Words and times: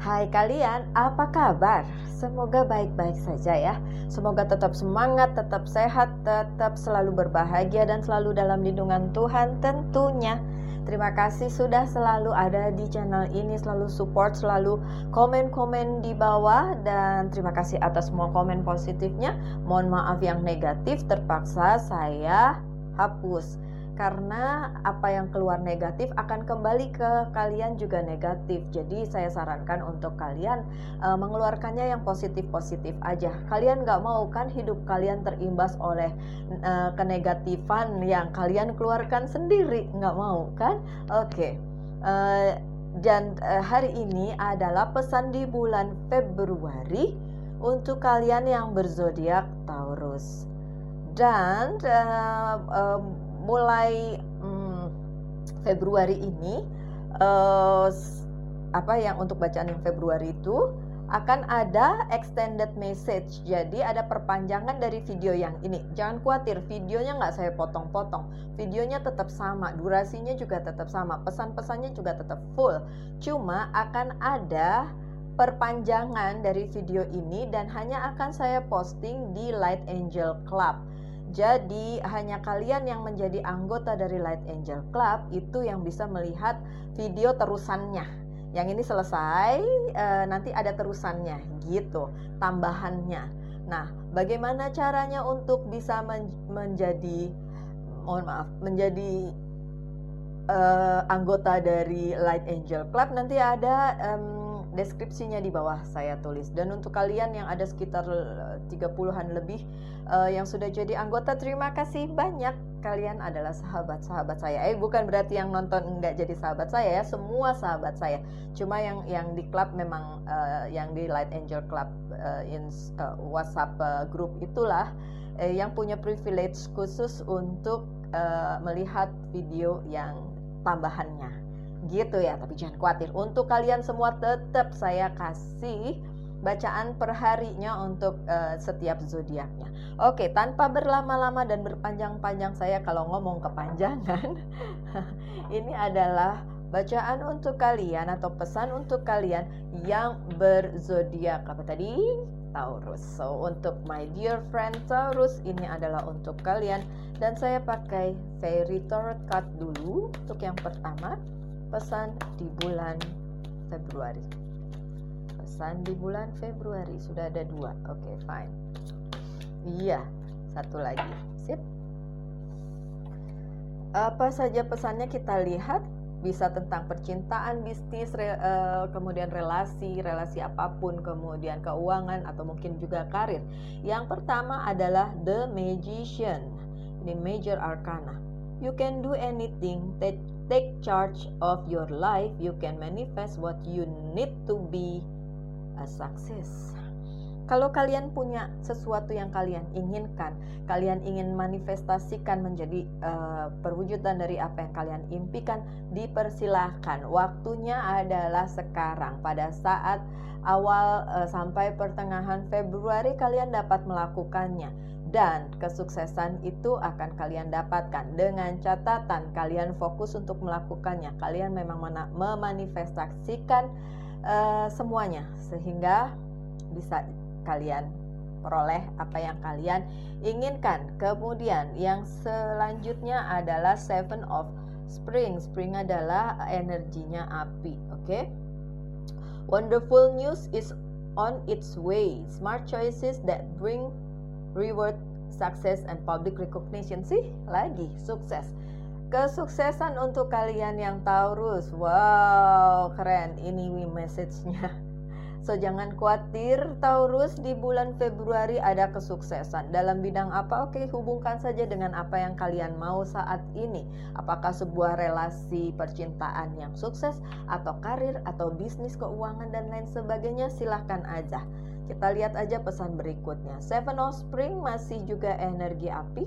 Hai 0.00 0.32
kalian, 0.32 0.88
apa 0.96 1.28
kabar? 1.28 1.84
Semoga 2.08 2.64
baik-baik 2.64 3.20
saja 3.20 3.52
ya. 3.52 3.74
Semoga 4.08 4.48
tetap 4.48 4.72
semangat, 4.72 5.36
tetap 5.36 5.68
sehat, 5.68 6.08
tetap 6.24 6.80
selalu 6.80 7.12
berbahagia 7.12 7.84
dan 7.84 8.00
selalu 8.00 8.32
dalam 8.32 8.64
lindungan 8.64 9.12
Tuhan 9.12 9.60
tentunya. 9.60 10.40
Terima 10.88 11.12
kasih 11.12 11.52
sudah 11.52 11.84
selalu 11.84 12.32
ada 12.32 12.72
di 12.72 12.88
channel 12.88 13.28
ini, 13.36 13.60
selalu 13.60 13.92
support, 13.92 14.32
selalu 14.32 14.80
komen-komen 15.12 16.00
di 16.00 16.16
bawah 16.16 16.80
dan 16.80 17.28
terima 17.28 17.52
kasih 17.52 17.76
atas 17.84 18.08
semua 18.08 18.32
komen 18.32 18.64
positifnya. 18.64 19.36
Mohon 19.68 20.00
maaf 20.00 20.24
yang 20.24 20.40
negatif 20.40 21.04
terpaksa 21.12 21.76
saya 21.76 22.56
hapus 22.96 23.60
karena 24.00 24.72
apa 24.88 25.12
yang 25.12 25.28
keluar 25.28 25.60
negatif 25.60 26.08
akan 26.16 26.48
kembali 26.48 26.88
ke 26.88 27.28
kalian 27.36 27.76
juga 27.76 28.00
negatif. 28.00 28.64
Jadi 28.72 29.04
saya 29.04 29.28
sarankan 29.28 29.84
untuk 29.84 30.16
kalian 30.16 30.64
uh, 31.04 31.20
mengeluarkannya 31.20 31.92
yang 31.92 32.00
positif-positif 32.00 32.96
aja. 33.04 33.28
Kalian 33.52 33.84
nggak 33.84 34.00
mau 34.00 34.24
kan 34.32 34.48
hidup 34.48 34.80
kalian 34.88 35.20
terimbas 35.20 35.76
oleh 35.76 36.08
uh, 36.64 36.96
kenegatifan 36.96 38.00
yang 38.00 38.32
kalian 38.32 38.72
keluarkan 38.72 39.28
sendiri, 39.28 39.84
nggak 39.92 40.16
mau 40.16 40.48
kan? 40.56 40.80
Oke. 41.12 41.36
Okay. 41.36 41.52
Uh, 42.00 42.56
dan 43.04 43.36
uh, 43.44 43.60
hari 43.60 43.92
ini 43.92 44.32
adalah 44.40 44.88
pesan 44.96 45.28
di 45.28 45.44
bulan 45.44 45.92
Februari 46.08 47.12
untuk 47.60 48.00
kalian 48.00 48.48
yang 48.48 48.72
berzodiak 48.72 49.44
Taurus. 49.68 50.48
Dan 51.12 51.76
uh, 51.84 52.56
um, 52.72 53.29
mulai 53.42 54.20
hmm, 54.40 54.84
Februari 55.64 56.16
ini 56.20 56.64
uh, 57.18 57.88
apa 58.70 58.94
yang 59.02 59.18
untuk 59.18 59.42
bacaan 59.42 59.72
yang 59.72 59.82
Februari 59.82 60.30
itu 60.30 60.70
akan 61.10 61.42
ada 61.50 62.06
extended 62.14 62.70
message. 62.78 63.42
Jadi 63.42 63.82
ada 63.82 64.06
perpanjangan 64.06 64.78
dari 64.78 65.02
video 65.02 65.34
yang 65.34 65.58
ini. 65.66 65.82
Jangan 65.98 66.22
khawatir, 66.22 66.62
videonya 66.70 67.18
nggak 67.18 67.34
saya 67.34 67.50
potong-potong. 67.58 68.30
Videonya 68.54 69.02
tetap 69.02 69.26
sama, 69.26 69.74
durasinya 69.74 70.38
juga 70.38 70.62
tetap 70.62 70.86
sama, 70.86 71.18
pesan-pesannya 71.26 71.90
juga 71.98 72.14
tetap 72.14 72.38
full. 72.54 72.78
Cuma 73.18 73.74
akan 73.74 74.14
ada 74.22 74.86
perpanjangan 75.34 76.46
dari 76.46 76.70
video 76.70 77.02
ini 77.10 77.50
dan 77.50 77.66
hanya 77.66 78.14
akan 78.14 78.30
saya 78.30 78.62
posting 78.70 79.34
di 79.34 79.50
Light 79.50 79.82
Angel 79.90 80.38
Club. 80.46 80.78
Jadi 81.30 82.02
hanya 82.02 82.42
kalian 82.42 82.90
yang 82.90 83.06
menjadi 83.06 83.38
anggota 83.46 83.94
dari 83.94 84.18
Light 84.18 84.42
Angel 84.50 84.82
Club 84.90 85.30
itu 85.30 85.62
yang 85.62 85.86
bisa 85.86 86.10
melihat 86.10 86.58
video 86.98 87.30
terusannya. 87.38 88.02
Yang 88.50 88.66
ini 88.74 88.82
selesai, 88.82 89.62
e, 89.94 90.06
nanti 90.26 90.50
ada 90.50 90.74
terusannya 90.74 91.38
gitu, 91.70 92.10
tambahannya. 92.42 93.30
Nah, 93.70 93.86
bagaimana 94.10 94.74
caranya 94.74 95.22
untuk 95.22 95.70
bisa 95.70 96.02
men 96.02 96.26
menjadi 96.50 97.30
mohon 98.02 98.26
maaf, 98.26 98.50
menjadi 98.58 99.30
e, 100.50 100.58
anggota 101.06 101.62
dari 101.62 102.10
Light 102.18 102.42
Angel 102.50 102.90
Club 102.90 103.14
nanti 103.14 103.38
ada 103.38 103.94
um, 104.18 104.49
deskripsinya 104.74 105.42
di 105.42 105.50
bawah 105.50 105.82
saya 105.90 106.18
tulis. 106.22 106.50
Dan 106.54 106.70
untuk 106.70 106.94
kalian 106.94 107.34
yang 107.34 107.46
ada 107.50 107.66
sekitar 107.66 108.06
30-an 108.70 109.26
eh, 109.30 109.34
lebih 109.34 109.60
uh, 110.06 110.30
yang 110.30 110.46
sudah 110.46 110.70
jadi 110.70 110.98
anggota, 110.98 111.34
terima 111.34 111.74
kasih 111.74 112.06
banyak. 112.10 112.54
Kalian 112.80 113.20
adalah 113.20 113.52
sahabat-sahabat 113.52 114.40
saya. 114.40 114.72
Eh 114.72 114.76
bukan 114.78 115.04
berarti 115.04 115.36
yang 115.36 115.52
nonton 115.52 116.00
nggak 116.00 116.16
jadi 116.16 116.34
sahabat 116.38 116.72
saya 116.72 117.00
ya, 117.00 117.02
semua 117.04 117.52
sahabat 117.52 117.98
saya. 118.00 118.24
Cuma 118.56 118.80
yang 118.80 119.04
yang 119.04 119.36
di 119.36 119.44
klub 119.52 119.68
memang 119.76 120.24
uh, 120.24 120.64
yang 120.70 120.96
di 120.96 121.04
Light 121.04 121.28
Angel 121.34 121.60
Club 121.68 121.90
uh, 122.16 122.42
in 122.46 122.72
uh, 122.96 123.18
WhatsApp 123.20 123.76
uh, 123.82 124.08
group 124.08 124.32
itulah 124.40 124.88
uh, 125.36 125.52
yang 125.52 125.76
punya 125.76 126.00
privilege 126.00 126.56
khusus 126.72 127.20
untuk 127.28 127.84
uh, 128.16 128.56
melihat 128.64 129.12
video 129.34 129.84
yang 129.84 130.16
tambahannya 130.64 131.49
gitu 131.88 132.20
ya 132.20 132.36
tapi 132.36 132.52
jangan 132.60 132.76
khawatir 132.76 133.08
untuk 133.16 133.48
kalian 133.48 133.80
semua 133.80 134.12
tetap 134.20 134.76
saya 134.76 135.08
kasih 135.16 135.96
bacaan 136.40 136.96
perharinya 136.96 137.84
untuk 137.84 138.16
uh, 138.24 138.56
setiap 138.56 139.00
zodiaknya. 139.04 139.68
Oke, 140.00 140.32
tanpa 140.32 140.72
berlama-lama 140.72 141.44
dan 141.44 141.60
berpanjang-panjang 141.60 142.56
saya 142.56 142.80
kalau 142.80 143.04
ngomong 143.12 143.44
kepanjangan, 143.44 144.40
ini 145.56 145.72
adalah 145.76 146.40
bacaan 146.72 147.20
untuk 147.26 147.60
kalian 147.60 148.08
atau 148.08 148.32
pesan 148.32 148.72
untuk 148.72 149.04
kalian 149.04 149.44
yang 149.84 150.16
berzodiak 150.40 151.44
apa 151.44 151.62
tadi? 151.66 151.92
Taurus. 152.50 152.98
So, 152.98 153.46
untuk 153.46 153.78
my 153.86 154.10
dear 154.18 154.42
friend 154.50 154.74
Taurus 154.90 155.38
ini 155.46 155.70
adalah 155.70 156.02
untuk 156.08 156.34
kalian 156.42 156.82
dan 157.22 157.38
saya 157.38 157.62
pakai 157.62 158.16
fairy 158.42 158.82
tarot 158.90 159.20
card 159.30 159.46
dulu 159.54 160.10
untuk 160.10 160.40
yang 160.42 160.58
pertama 160.58 161.14
pesan 161.70 162.12
di 162.36 162.46
bulan 162.60 162.98
Februari 163.70 164.26
pesan 165.38 165.86
di 165.86 165.94
bulan 165.94 166.34
Februari 166.42 166.98
sudah 166.98 167.30
ada 167.30 167.46
dua 167.46 167.70
oke 167.86 167.94
okay, 167.94 168.16
fine 168.26 168.54
iya 169.78 170.02
satu 170.58 170.82
lagi 170.82 171.14
sip 171.46 171.62
apa 173.90 174.30
saja 174.30 174.66
pesannya 174.66 175.06
kita 175.10 175.42
lihat 175.46 175.82
bisa 176.20 176.52
tentang 176.52 176.84
percintaan, 176.84 177.64
bisnis, 177.64 178.12
re, 178.12 178.36
uh, 178.36 178.84
kemudian 178.92 179.32
relasi, 179.32 180.04
relasi 180.04 180.44
apa 180.44 180.68
pun, 180.76 181.00
kemudian 181.00 181.64
keuangan 181.64 182.28
atau 182.28 182.44
mungkin 182.44 182.76
juga 182.76 183.08
karir. 183.08 183.40
Yang 183.80 184.04
pertama 184.12 184.68
adalah 184.68 185.08
The 185.24 185.48
Magician. 185.48 186.44
Ini 187.00 187.16
major 187.16 187.56
arcana. 187.56 188.20
You 188.60 188.76
can 188.76 189.00
do 189.00 189.16
anything 189.16 189.96
that 190.04 190.12
take 190.50 190.82
charge 190.82 191.30
of 191.38 191.62
your 191.70 191.86
life, 191.88 192.34
you 192.42 192.52
can 192.58 192.76
manifest 192.82 193.38
what 193.38 193.56
you 193.62 193.86
need 194.12 194.34
to 194.50 194.58
be 194.74 194.98
a 195.78 195.86
success. 195.86 196.74
Kalau 197.46 197.74
kalian 197.74 198.14
punya 198.14 198.46
sesuatu 198.62 199.10
yang 199.10 199.34
kalian 199.34 199.66
inginkan, 199.74 200.38
kalian 200.70 201.02
ingin 201.02 201.34
manifestasikan 201.34 202.46
menjadi 202.46 202.86
uh, 203.02 203.50
perwujudan 203.58 204.22
dari 204.22 204.38
apa 204.38 204.62
yang 204.62 204.74
kalian 204.74 205.02
impikan, 205.10 205.58
dipersilahkan. 205.90 207.10
Waktunya 207.10 207.74
adalah 207.74 208.46
sekarang. 208.46 209.18
Pada 209.18 209.50
saat 209.50 209.98
awal 210.46 211.10
uh, 211.10 211.26
sampai 211.26 211.74
pertengahan 211.74 212.46
Februari 212.54 213.18
kalian 213.18 213.50
dapat 213.50 213.82
melakukannya 213.82 214.70
dan 215.10 215.50
kesuksesan 215.58 216.38
itu 216.46 216.78
akan 216.78 217.18
kalian 217.18 217.50
dapatkan 217.50 218.14
dengan 218.14 218.58
catatan 218.62 219.26
kalian 219.34 219.74
fokus 219.74 220.14
untuk 220.14 220.38
melakukannya. 220.38 221.10
Kalian 221.18 221.54
memang 221.54 221.82
memanifestasikan 222.14 223.70
uh, 224.22 224.70
semuanya 224.70 225.26
sehingga 225.50 226.14
bisa 226.70 227.02
kalian 227.42 227.90
peroleh 228.40 228.86
apa 229.02 229.18
yang 229.18 229.36
kalian 229.42 229.82
inginkan. 230.22 230.94
Kemudian 230.96 231.74
yang 231.74 232.06
selanjutnya 232.22 233.26
adalah 233.28 233.74
Seven 233.74 234.22
of 234.30 234.46
Spring. 234.86 235.42
Spring 235.42 235.74
adalah 235.74 236.38
energinya 236.46 237.26
api, 237.30 237.74
oke? 237.94 238.06
Okay? 238.06 238.24
Wonderful 239.50 240.14
news 240.14 240.46
is 240.54 240.70
on 241.18 241.42
its 241.50 241.74
way. 241.74 242.22
Smart 242.30 242.70
choices 242.70 243.18
that 243.26 243.58
bring 243.58 243.90
reward, 244.54 244.96
success, 245.32 245.82
and 245.86 245.98
public 246.04 246.38
recognition 246.38 247.02
sih 247.06 247.26
lagi 247.48 247.88
sukses. 248.02 248.46
Kesuksesan 249.10 249.98
untuk 249.98 250.30
kalian 250.30 250.78
yang 250.78 251.02
Taurus. 251.02 251.66
Wow, 251.74 252.94
keren. 252.94 253.34
Ini 253.42 253.90
message-nya. 253.90 254.70
So 255.40 255.56
jangan 255.56 255.96
khawatir 255.96 256.60
Taurus 256.84 257.32
di 257.40 257.56
bulan 257.56 257.96
Februari 257.96 258.60
ada 258.60 258.92
kesuksesan 258.92 259.72
Dalam 259.72 260.04
bidang 260.04 260.28
apa? 260.28 260.68
Oke 260.68 260.84
hubungkan 260.92 261.40
saja 261.40 261.64
dengan 261.64 261.96
apa 261.96 262.20
yang 262.20 262.36
kalian 262.36 262.76
mau 262.76 263.08
saat 263.08 263.40
ini 263.56 263.88
Apakah 264.20 264.52
sebuah 264.52 265.00
relasi 265.00 265.72
percintaan 265.80 266.60
yang 266.60 266.76
sukses 266.76 267.24
Atau 267.48 267.72
karir 267.80 268.20
atau 268.28 268.52
bisnis 268.52 269.00
keuangan 269.00 269.48
dan 269.48 269.72
lain 269.72 269.88
sebagainya 269.88 270.52
silahkan 270.52 271.02
aja 271.08 271.40
kita 271.90 272.14
lihat 272.14 272.38
aja 272.38 272.62
pesan 272.62 272.94
berikutnya. 272.94 273.58
Seven 273.58 273.98
of 273.98 274.14
Spring 274.14 274.62
masih 274.62 275.02
juga 275.10 275.34
energi 275.42 275.90
api. 275.90 276.22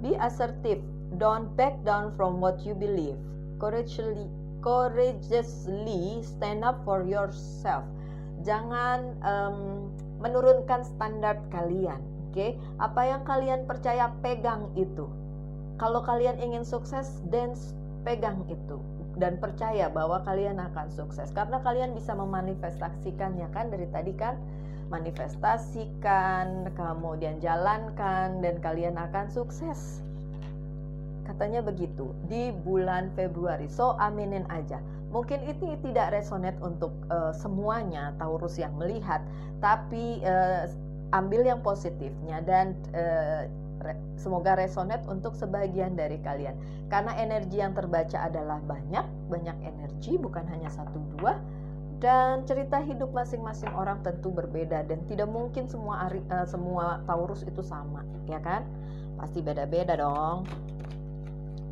Be 0.00 0.16
assertive. 0.16 0.80
Don't 1.20 1.52
back 1.60 1.76
down 1.84 2.16
from 2.16 2.40
what 2.40 2.64
you 2.64 2.72
believe. 2.72 3.20
Courageously, 3.60 4.26
courageously 4.64 6.24
stand 6.24 6.64
up 6.64 6.80
for 6.88 7.04
yourself. 7.04 7.84
Jangan 8.40 9.12
um, 9.20 9.92
menurunkan 10.24 10.82
standar 10.82 11.36
kalian. 11.52 12.00
Oke, 12.32 12.32
okay? 12.32 12.50
apa 12.80 13.04
yang 13.04 13.22
kalian 13.28 13.68
percaya 13.68 14.08
pegang 14.24 14.72
itu. 14.72 15.04
Kalau 15.76 16.00
kalian 16.00 16.40
ingin 16.40 16.64
sukses, 16.64 17.20
dan 17.28 17.52
pegang 18.08 18.40
itu. 18.48 18.80
Dan 19.16 19.38
percaya 19.38 19.92
bahwa 19.92 20.24
kalian 20.24 20.58
akan 20.58 20.88
sukses. 20.92 21.28
Karena 21.32 21.60
kalian 21.60 21.92
bisa 21.92 22.16
memanifestasikannya 22.16 23.48
kan 23.52 23.68
dari 23.68 23.86
tadi 23.92 24.12
kan? 24.16 24.36
Manifestasikan 24.92 26.68
kemudian 26.76 27.40
jalankan 27.40 28.44
dan 28.44 28.60
kalian 28.60 29.00
akan 29.00 29.28
sukses. 29.32 30.04
Katanya 31.24 31.64
begitu 31.64 32.12
di 32.28 32.52
bulan 32.52 33.08
Februari. 33.16 33.70
So 33.70 33.96
aminin 33.96 34.44
aja. 34.52 34.82
Mungkin 35.12 35.44
ini 35.44 35.76
tidak 35.84 36.16
resonate 36.16 36.56
untuk 36.64 36.92
uh, 37.12 37.36
semuanya 37.36 38.16
Taurus 38.16 38.56
yang 38.56 38.72
melihat 38.80 39.20
tapi 39.60 40.24
uh, 40.24 40.66
ambil 41.12 41.44
yang 41.44 41.60
positifnya 41.60 42.40
dan 42.42 42.72
uh, 42.96 43.44
semoga 44.16 44.54
resonate 44.54 45.04
untuk 45.10 45.34
sebagian 45.34 45.98
dari 45.98 46.18
kalian. 46.22 46.54
Karena 46.88 47.16
energi 47.18 47.58
yang 47.58 47.74
terbaca 47.74 48.22
adalah 48.26 48.62
banyak 48.62 49.04
banyak 49.28 49.56
energi 49.62 50.16
bukan 50.16 50.46
hanya 50.48 50.70
satu 50.70 50.98
dua. 51.18 51.38
Dan 52.02 52.42
cerita 52.50 52.82
hidup 52.82 53.14
masing-masing 53.14 53.70
orang 53.78 54.02
tentu 54.02 54.34
berbeda 54.34 54.82
dan 54.90 55.06
tidak 55.06 55.30
mungkin 55.30 55.70
semua 55.70 56.10
uh, 56.10 56.46
semua 56.50 56.98
Taurus 57.06 57.46
itu 57.46 57.62
sama 57.62 58.02
ya 58.26 58.42
kan? 58.42 58.66
Pasti 59.18 59.38
beda-beda 59.38 59.94
dong. 59.94 60.42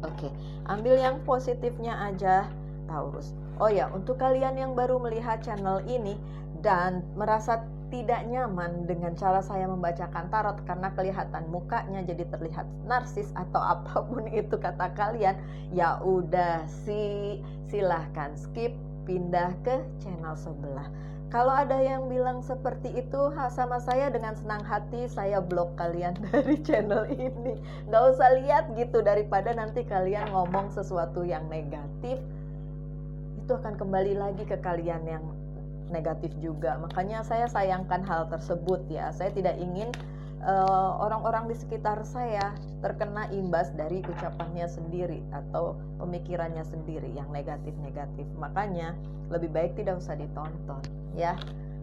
Oke 0.07 0.31
ambil 0.71 1.03
yang 1.03 1.19
positifnya 1.27 1.99
aja 1.99 2.47
Taurus. 2.87 3.35
Oh 3.59 3.67
ya 3.67 3.91
untuk 3.91 4.23
kalian 4.23 4.55
yang 4.55 4.73
baru 4.79 5.03
melihat 5.03 5.43
channel 5.43 5.83
ini 5.85 6.15
dan 6.63 7.03
merasa 7.19 7.67
tidak 7.91 8.23
nyaman 8.31 8.87
dengan 8.87 9.13
cara 9.19 9.43
saya 9.43 9.67
membacakan 9.67 10.31
tarot 10.31 10.63
karena 10.65 10.95
kelihatan 10.95 11.45
mukanya 11.51 12.07
jadi 12.07 12.25
terlihat 12.31 12.67
narsis 12.87 13.35
atau 13.35 13.61
apa 13.75 14.07
pun 14.07 14.31
itu 14.31 14.57
kata 14.57 14.95
kalian. 14.95 15.37
Ya 15.75 15.99
udah 16.01 16.65
sih 16.87 17.43
silahkan 17.69 18.39
skip 18.39 18.73
pindah 19.05 19.53
ke 19.67 19.83
channel 20.01 20.39
sebelah. 20.39 20.87
Kalau 21.31 21.55
ada 21.55 21.79
yang 21.79 22.11
bilang 22.11 22.43
seperti 22.43 22.91
itu 22.91 23.31
sama 23.55 23.79
saya 23.79 24.11
dengan 24.11 24.35
senang 24.35 24.67
hati 24.67 25.07
saya 25.07 25.39
blok 25.39 25.79
kalian 25.79 26.19
dari 26.31 26.59
channel 26.63 27.07
ini. 27.11 27.59
Nggak 27.87 28.05
usah 28.15 28.31
lihat 28.39 28.65
gitu 28.75 28.99
daripada 29.03 29.55
nanti 29.55 29.87
kalian 29.87 30.31
ngomong 30.31 30.75
sesuatu 30.75 31.23
yang 31.23 31.47
negatif 31.47 32.19
itu 33.51 33.53
akan 33.59 33.75
kembali 33.75 34.15
lagi 34.15 34.47
ke 34.47 34.59
kalian 34.63 35.03
yang 35.11 35.27
negatif 35.91 36.33
juga. 36.39 36.79
Makanya 36.79 37.23
saya 37.27 37.51
sayangkan 37.51 38.07
hal 38.07 38.31
tersebut 38.31 38.87
ya. 38.89 39.11
Saya 39.11 39.35
tidak 39.35 39.59
ingin 39.59 39.91
eh, 40.41 40.91
orang-orang 40.99 41.47
uh, 41.47 41.49
di 41.53 41.57
sekitar 41.59 42.01
saya 42.07 42.55
terkena 42.81 43.29
imbas 43.35 43.69
dari 43.77 44.01
ucapannya 44.01 44.65
sendiri 44.71 45.21
atau 45.35 45.77
pemikirannya 46.01 46.65
sendiri 46.65 47.11
yang 47.13 47.29
negatif-negatif. 47.35 48.25
Makanya 48.39 48.97
lebih 49.29 49.53
baik 49.53 49.77
tidak 49.77 50.01
usah 50.01 50.17
ditonton 50.17 50.81
ya. 51.13 51.37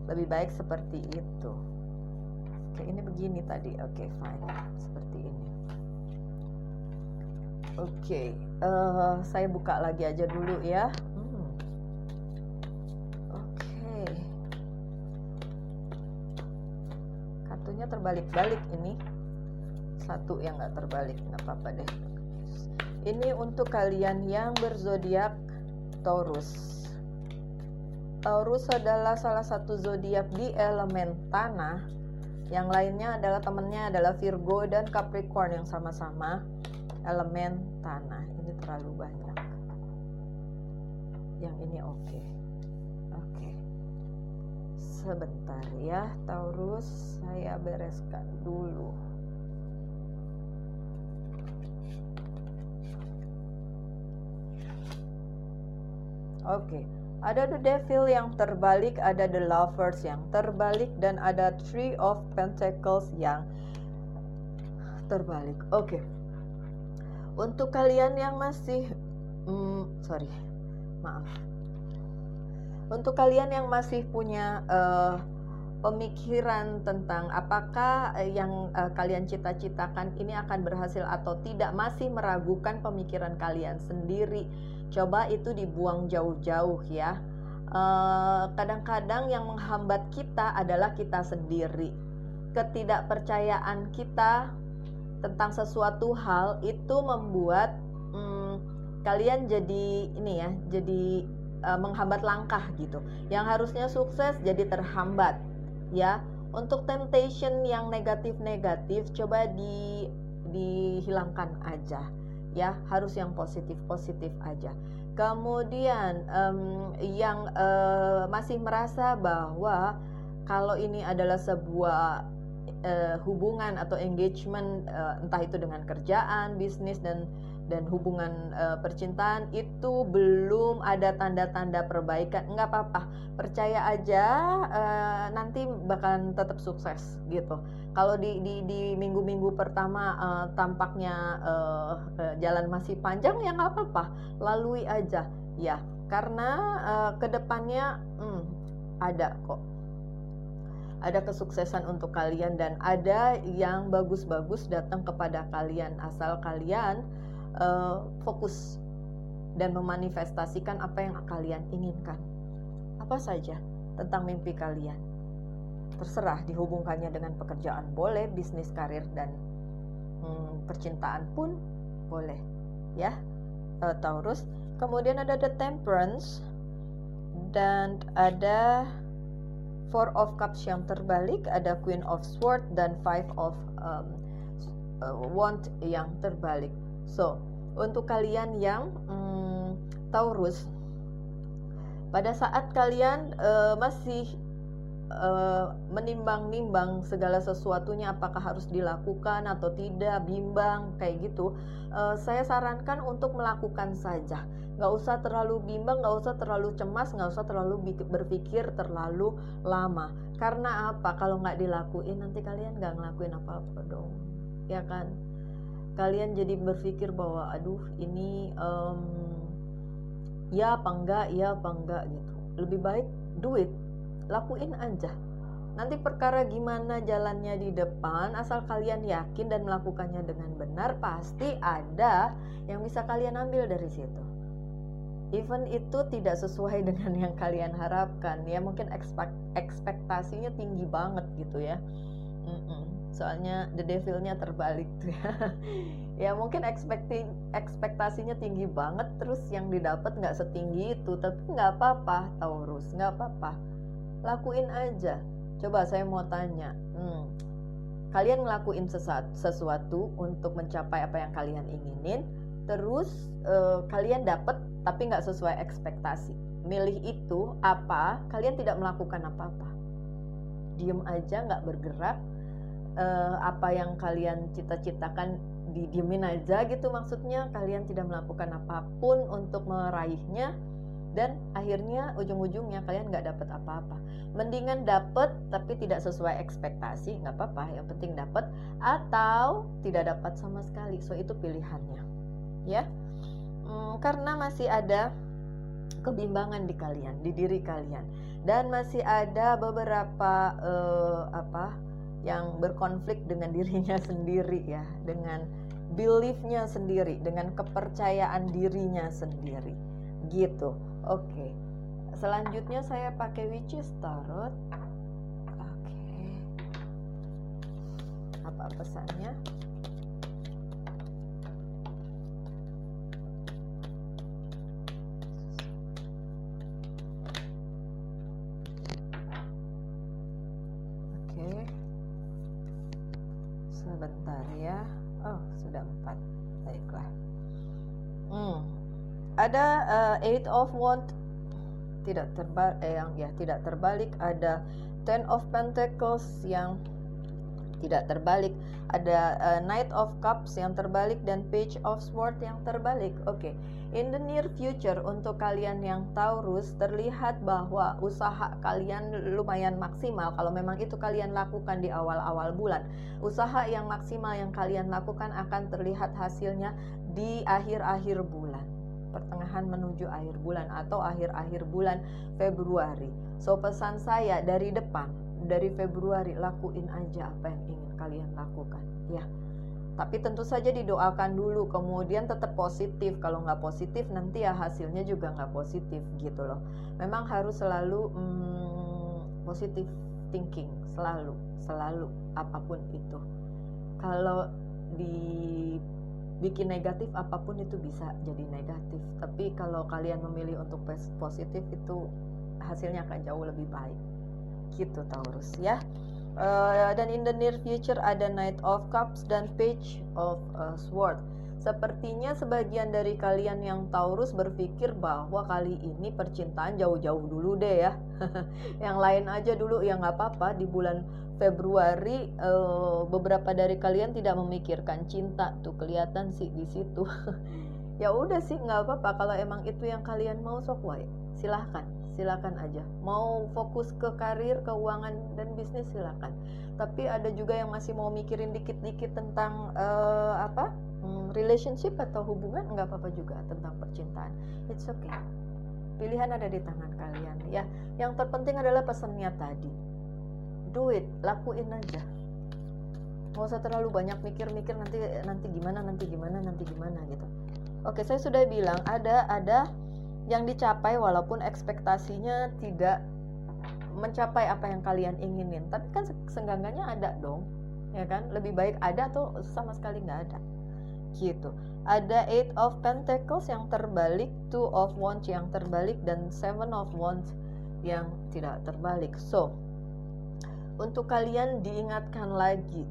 Lebih 0.08 0.26
baik 0.26 0.50
seperti 0.56 1.04
itu. 1.12 1.54
Oke, 2.74 2.84
ini 2.88 3.02
begini 3.04 3.40
tadi. 3.44 3.76
Oke, 3.84 4.08
fine. 4.08 4.48
Seperti 4.80 5.18
ini. 5.20 5.48
Oke, 7.78 8.34
uh, 8.66 9.22
saya 9.22 9.46
buka 9.46 9.78
lagi 9.78 10.02
aja 10.02 10.26
dulu 10.26 10.66
ya. 10.66 10.90
Terbalik-balik 17.86 18.62
ini. 18.82 18.98
Satu 20.02 20.42
yang 20.42 20.58
nggak 20.58 20.74
terbalik 20.74 21.18
nggak 21.30 21.42
apa-apa 21.46 21.78
deh. 21.78 21.90
Ini 23.06 23.38
untuk 23.38 23.70
kalian 23.70 24.26
yang 24.26 24.58
berzodiak 24.58 25.38
Taurus. 26.02 26.82
Taurus 28.26 28.66
adalah 28.74 29.14
salah 29.14 29.46
satu 29.46 29.78
zodiak 29.78 30.26
di 30.34 30.50
elemen 30.58 31.14
tanah. 31.30 31.86
Yang 32.50 32.68
lainnya 32.72 33.20
adalah 33.20 33.44
temennya 33.44 33.92
adalah 33.94 34.16
Virgo 34.18 34.66
dan 34.66 34.90
Capricorn 34.90 35.62
yang 35.62 35.68
sama-sama. 35.68 36.42
Elemen 37.06 37.62
tanah 37.86 38.24
ini 38.42 38.52
terlalu 38.64 39.06
banyak. 39.06 39.38
Yang 41.44 41.56
ini 41.70 41.78
oke. 41.84 42.00
Okay. 42.08 42.24
oke. 43.14 43.32
okay 43.38 43.67
sebentar 45.08 45.64
ya 45.80 46.12
Taurus 46.28 46.84
saya 47.24 47.56
bereskan 47.64 48.28
dulu 48.44 48.92
Oke, 56.48 56.80
okay. 56.80 56.84
ada 57.28 57.44
the 57.44 57.60
devil 57.60 58.08
yang 58.08 58.32
terbalik, 58.40 58.96
ada 59.04 59.28
the 59.28 59.52
lovers 59.52 60.00
yang 60.08 60.24
terbalik, 60.32 60.88
dan 61.04 61.20
ada 61.20 61.52
three 61.68 61.92
of 62.00 62.24
pentacles 62.40 63.12
yang 63.20 63.44
terbalik. 65.12 65.60
Oke, 65.76 66.00
okay. 66.00 66.04
untuk 67.36 67.76
kalian 67.76 68.16
yang 68.16 68.40
masih, 68.40 68.88
hmm, 69.44 69.92
sorry, 70.08 70.32
maaf, 71.04 71.28
untuk 72.88 73.20
kalian 73.20 73.52
yang 73.52 73.68
masih 73.68 74.08
punya 74.08 74.64
uh, 74.72 75.20
pemikiran 75.84 76.82
tentang 76.88 77.28
apakah 77.36 78.16
uh, 78.16 78.24
yang 78.24 78.72
uh, 78.74 78.92
kalian 78.96 79.28
cita-citakan 79.28 80.16
ini 80.18 80.32
akan 80.40 80.64
berhasil 80.64 81.04
atau 81.04 81.36
tidak, 81.44 81.76
masih 81.76 82.08
meragukan 82.08 82.80
pemikiran 82.80 83.36
kalian 83.36 83.76
sendiri, 83.84 84.48
coba 84.92 85.28
itu 85.28 85.52
dibuang 85.52 86.08
jauh-jauh 86.08 86.82
ya. 86.88 87.20
Kadang-kadang 88.56 89.28
uh, 89.28 89.32
yang 89.36 89.44
menghambat 89.44 90.08
kita 90.16 90.56
adalah 90.56 90.96
kita 90.96 91.20
sendiri. 91.20 91.92
Ketidakpercayaan 92.56 93.92
kita 93.92 94.56
tentang 95.20 95.52
sesuatu 95.52 96.16
hal 96.16 96.64
itu 96.64 96.96
membuat 97.04 97.76
hmm, 98.16 98.64
kalian 99.04 99.52
jadi 99.52 99.88
ini 100.16 100.34
ya, 100.40 100.50
jadi 100.72 101.28
uh, 101.64 101.80
menghambat 101.80 102.22
langkah 102.22 102.62
gitu. 102.78 103.02
Yang 103.30 103.46
harusnya 103.46 103.86
sukses 103.88 104.36
jadi 104.44 104.68
terhambat 104.68 105.40
ya. 105.94 106.22
Untuk 106.56 106.88
temptation 106.88 107.68
yang 107.68 107.92
negatif-negatif 107.92 109.12
coba 109.14 109.46
di 109.52 110.08
dihilangkan 110.48 111.60
aja 111.68 112.08
ya, 112.56 112.74
harus 112.90 113.14
yang 113.20 113.36
positif-positif 113.36 114.32
aja. 114.42 114.72
Kemudian 115.18 116.24
um, 116.30 116.94
yang 117.02 117.50
uh, 117.58 118.30
masih 118.30 118.62
merasa 118.62 119.18
bahwa 119.18 119.98
kalau 120.46 120.78
ini 120.80 121.02
adalah 121.04 121.36
sebuah 121.42 122.24
uh, 122.86 123.16
hubungan 123.26 123.76
atau 123.82 123.98
engagement 123.98 124.86
uh, 124.88 125.20
entah 125.20 125.42
itu 125.42 125.58
dengan 125.58 125.84
kerjaan, 125.90 126.62
bisnis 126.62 127.02
dan 127.02 127.26
dan 127.68 127.84
hubungan 127.92 128.32
e, 128.56 128.66
percintaan 128.80 129.52
itu 129.52 130.08
belum 130.08 130.80
ada 130.84 131.16
tanda-tanda 131.20 131.86
perbaikan. 131.86 132.48
Nggak 132.52 132.68
apa-apa 132.72 133.02
percaya 133.36 133.86
aja 133.92 134.26
e, 134.72 134.84
nanti 135.36 135.68
bakalan 135.86 136.34
tetap 136.34 136.58
sukses 136.64 137.20
gitu. 137.28 137.60
Kalau 137.94 138.16
di 138.16 138.40
di 138.42 138.64
di 138.64 138.82
minggu-minggu 138.96 139.54
pertama 139.54 140.16
e, 140.16 140.28
tampaknya 140.56 141.16
e, 141.44 141.54
e, 142.18 142.24
jalan 142.40 142.72
masih 142.72 142.96
panjang 143.04 143.38
ya 143.44 143.52
nggak 143.54 143.72
apa-apa. 143.76 144.04
Lalui 144.40 144.88
aja. 144.88 145.28
Ya 145.60 145.78
karena 146.08 146.50
e, 146.82 146.94
ke 147.20 147.28
depannya 147.28 148.00
hmm, 148.18 148.42
ada 149.04 149.36
kok. 149.44 149.60
Ada 150.98 151.22
kesuksesan 151.22 151.86
untuk 151.86 152.10
kalian 152.10 152.58
dan 152.58 152.74
ada 152.82 153.38
yang 153.46 153.94
bagus-bagus 153.94 154.66
datang 154.66 155.06
kepada 155.06 155.46
kalian. 155.54 155.94
Asal 156.02 156.42
kalian 156.42 157.06
uh, 157.58 158.06
fokus 158.22 158.78
dan 159.58 159.74
memanifestasikan 159.74 160.78
apa 160.82 161.00
yang 161.02 161.16
kalian 161.26 161.64
inginkan. 161.74 162.18
Apa 163.02 163.18
saja 163.18 163.58
tentang 163.98 164.30
mimpi 164.30 164.54
kalian. 164.54 164.98
Terserah 165.98 166.46
dihubungkannya 166.46 167.10
dengan 167.10 167.34
pekerjaan 167.42 167.90
boleh, 167.98 168.30
bisnis 168.30 168.70
karir 168.78 169.02
dan 169.18 169.34
hmm, 170.22 170.70
percintaan 170.70 171.26
pun 171.34 171.58
boleh. 172.08 172.38
Ya, 172.94 173.18
uh, 173.82 173.98
Taurus. 173.98 174.46
Kemudian 174.78 175.18
ada 175.18 175.34
the 175.42 175.50
Temperance 175.58 176.46
dan 177.50 177.98
ada 178.14 178.86
Four 179.90 180.14
of 180.14 180.38
Cups 180.38 180.68
yang 180.70 180.86
terbalik, 180.86 181.48
ada 181.50 181.80
Queen 181.82 182.06
of 182.06 182.22
Swords 182.22 182.68
dan 182.78 182.94
Five 183.02 183.26
of 183.42 183.58
um, 183.82 184.06
uh, 185.02 185.18
Wand 185.34 185.72
yang 185.82 186.14
terbalik. 186.22 186.70
So, 187.08 187.40
untuk 187.80 188.06
kalian 188.10 188.60
yang 188.60 188.92
hmm, 189.08 189.80
Taurus, 190.12 190.68
pada 192.12 192.32
saat 192.32 192.72
kalian 192.72 193.36
uh, 193.40 193.76
masih 193.76 194.28
uh, 195.12 195.76
menimbang-nimbang 195.92 197.04
segala 197.04 197.40
sesuatunya 197.44 198.12
apakah 198.16 198.40
harus 198.40 198.68
dilakukan 198.68 199.48
atau 199.48 199.72
tidak, 199.76 200.24
bimbang 200.28 200.96
kayak 201.00 201.20
gitu, 201.32 201.56
uh, 201.92 202.16
saya 202.20 202.44
sarankan 202.44 203.04
untuk 203.04 203.36
melakukan 203.36 203.96
saja. 203.96 204.48
Nggak 204.78 204.94
usah 204.94 205.16
terlalu 205.26 205.58
bimbang, 205.66 206.06
nggak 206.06 206.16
usah 206.22 206.34
terlalu 206.38 206.70
cemas, 206.78 207.10
nggak 207.10 207.34
usah 207.34 207.46
terlalu 207.50 207.98
berpikir 208.08 208.70
terlalu 208.78 209.34
lama. 209.66 210.14
Karena 210.38 210.94
apa? 210.94 211.18
Kalau 211.18 211.42
nggak 211.42 211.58
dilakuin 211.58 212.22
nanti 212.22 212.46
kalian 212.46 212.78
nggak 212.78 212.94
ngelakuin 212.94 213.34
apa-apa 213.42 213.82
dong, 213.90 214.14
ya 214.70 214.86
kan? 214.86 215.27
Kalian 215.98 216.38
jadi 216.38 216.54
berpikir 216.62 217.10
bahwa 217.10 217.50
aduh 217.50 217.82
ini 217.98 218.54
um, 218.54 219.02
ya 220.54 220.78
apa 220.78 220.90
enggak, 220.94 221.26
ya 221.34 221.58
apa 221.58 221.70
enggak 221.74 222.04
gitu. 222.14 222.34
Lebih 222.62 222.80
baik 222.80 223.08
duit 223.42 223.70
lakuin 224.30 224.78
aja. 224.78 225.10
Nanti 225.78 225.98
perkara 225.98 226.46
gimana 226.46 227.02
jalannya 227.02 227.54
di 227.62 227.70
depan 227.74 228.34
asal 228.34 228.66
kalian 228.66 229.06
yakin 229.06 229.50
dan 229.50 229.62
melakukannya 229.62 230.26
dengan 230.26 230.50
benar 230.58 230.98
pasti 230.98 231.54
ada 231.62 232.34
yang 232.66 232.82
bisa 232.82 233.06
kalian 233.06 233.38
ambil 233.38 233.66
dari 233.66 233.90
situ. 233.90 234.24
Even 235.34 235.66
itu 235.70 236.00
tidak 236.14 236.38
sesuai 236.40 236.82
dengan 236.94 237.14
yang 237.18 237.34
kalian 237.42 237.74
harapkan. 237.74 238.46
Ya 238.46 238.62
mungkin 238.62 238.90
ekspektasinya 239.58 240.54
tinggi 240.54 240.86
banget 240.86 241.26
gitu 241.42 241.58
ya 241.62 241.82
soalnya 243.14 243.70
the 243.76 243.84
devilnya 243.84 244.36
terbalik 244.38 244.88
tuh 245.02 245.12
ya. 245.12 245.32
Ya 246.18 246.34
mungkin 246.34 246.66
ekspektasinya 246.66 248.34
tinggi 248.42 248.66
banget 248.66 249.06
terus 249.22 249.38
yang 249.54 249.70
didapat 249.70 250.18
nggak 250.18 250.34
setinggi 250.34 250.98
itu 250.98 251.14
tapi 251.22 251.38
nggak 251.46 251.78
apa-apa 251.78 252.26
Taurus 252.42 252.90
nggak 252.98 253.14
apa-apa. 253.14 253.54
Lakuin 254.26 254.66
aja. 254.74 255.22
Coba 255.62 255.86
saya 255.86 256.02
mau 256.10 256.26
tanya 256.26 256.74
hmm, 256.98 257.24
kalian 258.18 258.46
ngelakuin 258.46 258.90
sesuatu, 259.38 260.10
untuk 260.18 260.58
mencapai 260.58 261.06
apa 261.06 261.18
yang 261.22 261.32
kalian 261.38 261.66
inginin 261.70 262.22
terus 262.66 263.08
uh, 263.48 263.86
kalian 263.88 264.26
dapat 264.26 264.58
tapi 264.84 265.14
nggak 265.14 265.22
sesuai 265.22 265.54
ekspektasi. 265.62 266.34
Milih 266.66 266.98
itu 267.06 267.54
apa 267.62 268.20
kalian 268.34 268.58
tidak 268.58 268.82
melakukan 268.82 269.22
apa-apa. 269.22 269.70
Diem 270.82 271.06
aja 271.06 271.46
nggak 271.46 271.62
bergerak 271.62 272.18
uh, 272.98 273.40
apa 273.46 273.72
yang 273.72 273.96
kalian 274.02 274.50
cita-citakan 274.58 275.38
didiemin 275.72 276.26
aja 276.26 276.66
gitu 276.66 276.90
maksudnya. 276.90 277.48
Kalian 277.54 277.86
tidak 277.86 278.10
melakukan 278.10 278.52
apa 278.58 278.84
pun 278.98 279.24
untuk 279.30 279.64
meraihnya 279.70 280.58
dan 281.14 281.34
akhirnya 281.58 282.14
ujung-ujungnya 282.18 282.86
kalian 282.86 283.10
nggak 283.10 283.30
dapat 283.30 283.48
apa-apa. 283.50 283.98
Mendingan 284.38 284.86
dapat 284.86 285.34
tapi 285.50 285.74
tidak 285.82 286.02
sesuai 286.06 286.38
ekspektasi 286.42 287.22
nggak 287.22 287.38
apa-apa. 287.38 287.64
Yang 287.74 287.86
penting 287.96 288.12
dapat 288.18 288.46
atau 288.82 289.66
tidak 289.82 290.10
dapat 290.10 290.34
sama 290.38 290.62
sekali. 290.66 291.02
So 291.02 291.18
itu 291.18 291.34
pilihannya 291.38 292.02
ya. 292.68 292.84
Hmm, 293.68 293.98
karena 294.04 294.36
masih 294.38 294.68
ada 294.68 295.10
kebimbangan 296.06 296.70
di 296.70 296.76
kalian 296.76 297.16
di 297.24 297.32
diri 297.34 297.60
kalian. 297.64 298.06
Dan 298.48 298.72
masih 298.72 299.04
ada 299.04 299.60
beberapa 299.60 300.56
uh, 300.64 301.28
apa 301.36 301.87
yang 302.26 302.58
berkonflik 302.58 303.22
dengan 303.30 303.54
dirinya 303.54 303.98
sendiri 304.10 304.64
ya 304.66 304.86
dengan 305.06 305.46
beliefnya 305.94 306.68
sendiri 306.68 307.20
dengan 307.24 307.54
kepercayaan 307.56 308.52
dirinya 308.52 309.08
sendiri 309.08 309.74
gitu 310.28 310.76
Oke. 311.08 311.56
Selanjutnya 312.20 312.84
saya 312.84 313.16
pakai 313.16 313.48
witches 313.48 313.88
tarot. 314.04 314.52
Oke. 315.56 315.96
Apa 318.44 318.68
pesannya? 318.76 319.32
Ada 339.48 339.66
uh, 339.88 340.16
eight 340.28 340.44
of 340.52 340.68
wand 340.76 341.08
tidak 342.04 342.28
terbalik 342.36 342.76
eh, 342.84 343.00
yang 343.00 343.10
ya 343.16 343.30
tidak 343.40 343.64
terbalik. 343.64 344.12
Ada 344.20 344.60
ten 345.08 345.24
of 345.32 345.44
pentacles 345.56 346.24
yang 346.44 346.76
tidak 347.80 348.12
terbalik. 348.12 348.52
Ada 348.92 349.20
uh, 349.40 349.60
knight 349.68 349.92
of 349.92 350.12
cups 350.24 350.56
yang 350.56 350.72
terbalik 350.76 351.20
dan 351.24 351.44
page 351.52 351.80
of 351.88 352.00
sword 352.04 352.36
yang 352.44 352.60
terbalik. 352.68 353.16
Oke 353.28 353.52
okay. 353.52 353.54
in 353.96 354.12
the 354.12 354.20
near 354.20 354.48
future 354.60 355.00
untuk 355.04 355.40
kalian 355.40 355.80
yang 355.80 356.04
Taurus 356.12 356.76
terlihat 356.76 357.40
bahwa 357.44 357.96
usaha 358.04 358.52
kalian 358.60 359.32
lumayan 359.36 359.80
maksimal. 359.80 360.36
Kalau 360.36 360.52
memang 360.52 360.76
itu 360.80 361.00
kalian 361.00 361.32
lakukan 361.32 361.80
di 361.80 361.88
awal-awal 361.88 362.52
bulan 362.52 362.84
usaha 363.18 363.66
yang 363.66 363.90
maksimal 363.90 364.38
yang 364.38 364.54
kalian 364.54 364.94
lakukan 364.94 365.34
akan 365.34 365.74
terlihat 365.74 366.14
hasilnya 366.14 366.78
di 367.18 367.42
akhir-akhir 367.50 368.22
bulan 368.30 368.77
pertengahan 369.18 369.66
menuju 369.66 370.06
akhir 370.06 370.38
bulan 370.46 370.70
atau 370.70 371.02
akhir-akhir 371.02 371.66
bulan 371.74 371.98
Februari. 372.38 373.10
So 373.42 373.58
pesan 373.58 373.98
saya 373.98 374.46
dari 374.46 374.70
depan, 374.70 375.10
dari 375.50 375.74
Februari 375.74 376.38
lakuin 376.38 376.86
aja 376.94 377.34
apa 377.34 377.50
yang 377.50 377.64
ingin 377.66 377.92
kalian 377.98 378.30
lakukan, 378.38 378.84
ya. 379.10 379.26
Tapi 379.98 380.22
tentu 380.22 380.46
saja 380.46 380.70
didoakan 380.70 381.34
dulu, 381.34 381.66
kemudian 381.74 382.30
tetap 382.30 382.54
positif. 382.54 383.18
Kalau 383.18 383.42
nggak 383.42 383.58
positif 383.58 384.06
nanti 384.14 384.46
ya 384.46 384.54
hasilnya 384.54 385.02
juga 385.02 385.34
nggak 385.34 385.50
positif 385.58 386.06
gitu 386.22 386.46
loh. 386.46 386.62
Memang 387.02 387.26
harus 387.26 387.58
selalu 387.58 388.14
hmm, 388.14 389.18
positif 389.50 389.90
thinking, 390.30 390.70
selalu, 390.94 391.34
selalu 391.66 392.14
apa 392.38 392.62
pun 392.70 392.78
itu. 392.94 393.18
Kalau 393.98 394.46
di 394.94 395.82
bikin 396.38 396.70
negatif 396.70 397.10
apa 397.18 397.42
pun 397.42 397.58
itu 397.58 397.78
bisa 397.82 398.14
jadi 398.26 398.46
negatif. 398.54 399.02
Tapi 399.18 399.54
kalau 399.58 399.86
kalian 399.90 400.22
memilih 400.22 400.62
untuk 400.62 400.82
positif 401.18 401.64
itu 401.74 401.98
hasilnya 402.62 403.06
akan 403.10 403.20
jauh 403.26 403.44
lebih 403.46 403.66
baik. 403.74 404.00
Gitu 404.78 405.02
Taurus 405.10 405.50
ya. 405.58 405.82
Uh, 406.38 406.94
dan 406.94 407.10
in 407.10 407.26
the 407.26 407.34
near 407.34 407.58
future 407.66 407.98
ada 407.98 408.30
Knight 408.30 408.62
of 408.62 408.86
Cups 408.94 409.26
dan 409.26 409.50
Page 409.58 410.06
of 410.14 410.38
uh, 410.54 410.78
Sword. 410.78 411.18
Sepertinya 411.58 412.38
sebagian 412.38 412.94
dari 412.94 413.18
kalian 413.18 413.66
yang 413.66 413.90
Taurus 413.90 414.30
berpikir 414.30 414.94
bahwa 414.94 415.42
kali 415.50 415.82
ini 415.82 416.14
percintaan 416.14 416.78
jauh-jauh 416.78 417.26
dulu 417.26 417.58
deh 417.58 417.90
ya. 417.90 417.98
yang 418.86 419.02
lain 419.02 419.26
aja 419.26 419.58
dulu 419.58 419.82
ya 419.82 419.98
nggak 419.98 420.14
apa-apa. 420.14 420.54
Di 420.62 420.70
bulan 420.70 421.02
Februari 421.38 422.34
uh, 422.42 423.06
beberapa 423.06 423.54
dari 423.54 423.78
kalian 423.78 424.18
tidak 424.18 424.34
memikirkan 424.42 425.06
cinta 425.06 425.54
tuh 425.62 425.78
kelihatan 425.78 426.34
sih 426.34 426.50
di 426.50 426.66
situ. 426.66 427.06
ya 428.02 428.10
udah 428.10 428.42
sih 428.42 428.58
nggak 428.58 428.90
apa-apa 428.90 429.10
kalau 429.18 429.36
emang 429.38 429.62
itu 429.70 429.86
yang 429.86 430.02
kalian 430.02 430.42
mau 430.42 430.58
sok 430.66 430.82
wae. 430.82 431.06
Silahkan, 431.38 431.86
silahkan 432.18 432.58
aja. 432.58 432.82
Mau 433.06 433.46
fokus 433.54 433.94
ke 434.02 434.10
karir, 434.18 434.66
keuangan 434.66 435.14
dan 435.38 435.54
bisnis 435.54 435.86
silahkan. 435.94 436.34
Tapi 436.78 437.06
ada 437.06 437.30
juga 437.34 437.54
yang 437.54 437.70
masih 437.70 437.94
mau 437.94 438.10
mikirin 438.10 438.54
dikit-dikit 438.58 439.14
tentang 439.14 439.74
uh, 439.78 440.42
apa 440.42 440.74
hmm, 441.06 441.38
relationship 441.38 441.94
atau 442.02 442.26
hubungan 442.26 442.66
nggak 442.74 442.90
apa-apa 442.90 443.14
juga 443.14 443.38
tentang 443.46 443.78
percintaan. 443.78 444.34
It's 444.74 444.90
okay. 444.90 445.14
Pilihan 446.02 446.34
ada 446.34 446.50
di 446.50 446.58
tangan 446.62 446.92
kalian 446.98 447.38
ya. 447.54 447.62
Yang 448.02 448.26
terpenting 448.26 448.58
adalah 448.58 448.86
pesannya 448.86 449.30
tadi 449.38 449.87
do 450.78 450.94
it 450.94 451.10
lakuin 451.26 451.74
aja. 451.74 452.06
Nggak 453.34 453.50
usah 453.50 453.62
terlalu 453.66 453.90
banyak 453.90 454.22
mikir-mikir 454.22 454.78
nanti 454.78 455.02
nanti 455.26 455.50
gimana 455.50 455.82
nanti 455.82 456.06
gimana 456.06 456.38
nanti 456.38 456.62
gimana 456.70 457.02
gitu. 457.10 457.26
Oke 457.82 458.06
saya 458.06 458.22
sudah 458.22 458.46
bilang 458.46 458.78
ada 458.86 459.26
ada 459.26 459.66
yang 460.30 460.46
dicapai 460.46 461.02
walaupun 461.02 461.42
ekspektasinya 461.42 462.54
tidak 462.62 463.02
mencapai 463.98 464.46
apa 464.46 464.70
yang 464.70 464.86
kalian 464.86 465.18
inginin. 465.18 465.66
Tapi 465.74 465.90
kan 465.90 466.06
senggangannya 466.30 466.86
ada 466.86 467.18
dong 467.18 467.42
ya 467.98 468.06
kan? 468.06 468.30
Lebih 468.30 468.54
baik 468.54 468.78
ada 468.86 469.10
atau 469.10 469.34
sama 469.58 469.74
sekali 469.74 469.98
nggak 470.06 470.30
ada. 470.30 470.38
Gitu. 471.18 471.50
Ada 471.90 472.30
eight 472.30 472.54
of 472.54 472.78
pentacles 472.86 473.50
yang 473.50 473.66
terbalik 473.74 474.30
two 474.54 474.70
of 474.70 474.94
wands 474.94 475.26
yang 475.26 475.50
terbalik 475.50 475.98
dan 476.06 476.30
seven 476.30 476.70
of 476.70 476.94
wands 476.94 477.34
yang 477.82 478.06
tidak 478.30 478.62
terbalik. 478.62 479.18
So 479.18 479.67
untuk 480.78 481.10
kalian 481.10 481.62
diingatkan 481.66 482.34
lagi 482.34 482.86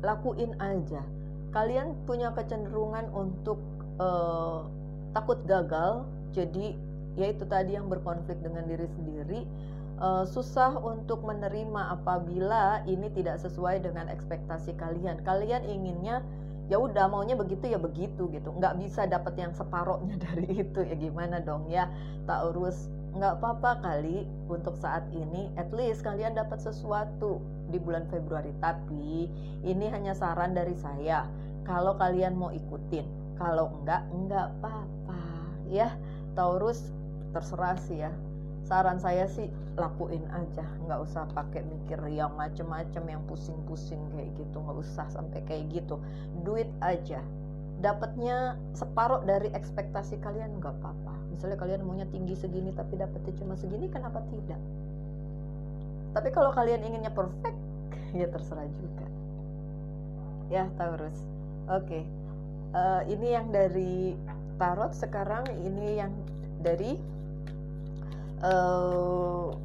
lakuin 0.00 0.56
aja 0.60 1.04
kalian 1.50 1.98
punya 2.06 2.30
kecenderungan 2.32 3.10
untuk 3.12 3.58
uh, 3.98 4.64
takut 5.12 5.42
gagal 5.44 6.06
jadi 6.30 6.78
yaitu 7.18 7.42
tadi 7.44 7.74
yang 7.74 7.90
berkonflik 7.90 8.38
dengan 8.38 8.64
diri 8.70 8.86
sendiri 8.86 9.42
uh, 10.00 10.24
susah 10.24 10.74
untuk 10.80 11.22
menerima 11.22 12.00
apabila 12.00 12.82
ini 12.88 13.12
tidak 13.12 13.38
sesuai 13.44 13.84
dengan 13.84 14.08
ekspektasi 14.08 14.74
kalian. 14.80 15.20
Kalian 15.22 15.62
inginnya 15.68 16.24
ya 16.72 16.80
udah 16.80 17.10
maunya 17.10 17.36
begitu 17.36 17.68
ya 17.68 17.78
begitu 17.78 18.26
gitu. 18.32 18.50
Nggak 18.56 18.80
bisa 18.80 19.04
dapat 19.06 19.36
yang 19.36 19.52
separohnya 19.52 20.16
dari 20.26 20.64
itu 20.64 20.80
ya 20.80 20.96
gimana 20.96 21.38
dong 21.44 21.68
ya. 21.68 21.86
Taurus 22.24 22.88
nggak 23.10 23.42
apa-apa 23.42 23.82
kali 23.82 24.22
untuk 24.46 24.78
saat 24.78 25.02
ini 25.10 25.50
at 25.58 25.66
least 25.74 26.06
kalian 26.06 26.38
dapat 26.38 26.62
sesuatu 26.62 27.42
di 27.70 27.78
bulan 27.82 28.06
Februari. 28.06 28.54
Tapi 28.62 29.26
ini 29.66 29.86
hanya 29.90 30.14
saran 30.14 30.54
dari 30.54 30.74
saya. 30.78 31.26
Kalau 31.66 31.98
kalian 31.98 32.38
mau 32.38 32.50
ikutin 32.50 33.06
kalau 33.38 33.72
enggak 33.82 34.06
enggak 34.14 34.46
apa-apa 34.60 35.20
ya. 35.70 35.90
Taurus 36.38 36.94
terserah 37.34 37.74
sih 37.90 38.06
ya. 38.06 38.12
Saran 38.62 39.02
saya 39.02 39.26
sih 39.26 39.50
lakuin 39.74 40.22
aja. 40.30 40.62
Nggak 40.86 41.00
usah 41.10 41.26
pakai 41.34 41.66
mikir 41.66 41.98
yang 42.06 42.38
macem-macem 42.38 43.02
yang 43.10 43.22
pusing-pusing 43.26 43.98
kayak 44.14 44.30
gitu. 44.38 44.56
Nggak 44.62 44.78
usah 44.78 45.06
sampai 45.10 45.42
kayak 45.42 45.66
gitu. 45.74 45.98
Duit 46.46 46.70
aja 46.78 47.18
dapatnya 47.80 48.60
separuh 48.76 49.24
dari 49.24 49.48
ekspektasi 49.56 50.20
kalian 50.20 50.60
nggak 50.60 50.76
apa-apa. 50.80 51.16
Misalnya 51.32 51.56
kalian 51.56 51.80
maunya 51.88 52.06
tinggi 52.12 52.36
segini 52.36 52.70
tapi 52.76 53.00
dapatnya 53.00 53.32
cuma 53.40 53.56
segini 53.56 53.88
kenapa 53.88 54.20
tidak? 54.28 54.60
Tapi 56.12 56.28
kalau 56.30 56.52
kalian 56.52 56.84
inginnya 56.84 57.10
perfect 57.10 57.56
ya 58.20 58.28
terserah 58.28 58.68
juga. 58.68 59.06
Ya 60.52 60.68
Taurus. 60.76 61.16
Oke. 61.72 61.88
Okay. 61.88 62.02
uh, 62.76 63.00
eh, 63.02 63.16
ini 63.16 63.28
yang 63.32 63.48
dari 63.48 64.14
tarot 64.60 64.92
sekarang 64.92 65.48
ini 65.64 66.04
yang 66.04 66.12
dari 66.60 67.00
uh, 68.44 69.56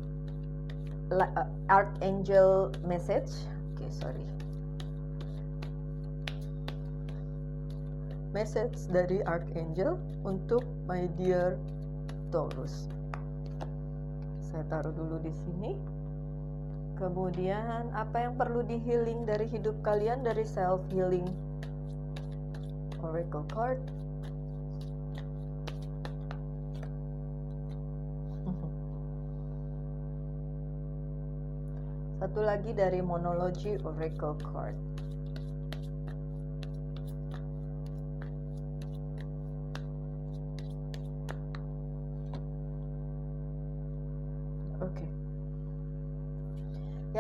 archangel 1.68 2.72
message. 2.88 3.44
Oke 3.76 3.84
okay, 3.84 3.90
sorry 3.92 4.35
message 8.36 8.92
dari 8.92 9.24
archangel 9.24 9.96
untuk 10.28 10.68
my 10.92 11.08
dear 11.16 11.56
Taurus. 12.36 12.92
Saya 14.52 14.68
taruh 14.68 14.92
dulu 14.92 15.24
di 15.24 15.32
sini. 15.32 15.80
Kemudian 17.00 17.96
apa 17.96 18.28
yang 18.28 18.36
perlu 18.36 18.60
di 18.68 18.76
healing 18.84 19.24
dari 19.24 19.48
hidup 19.48 19.80
kalian? 19.88 20.28
Dari 20.28 20.44
self 20.44 20.84
healing 20.92 21.24
oracle 23.00 23.48
card. 23.56 23.80
Satu 32.20 32.44
lagi 32.44 32.76
dari 32.76 33.00
monologi 33.00 33.80
Oracle 33.80 34.36
Card. 34.44 34.76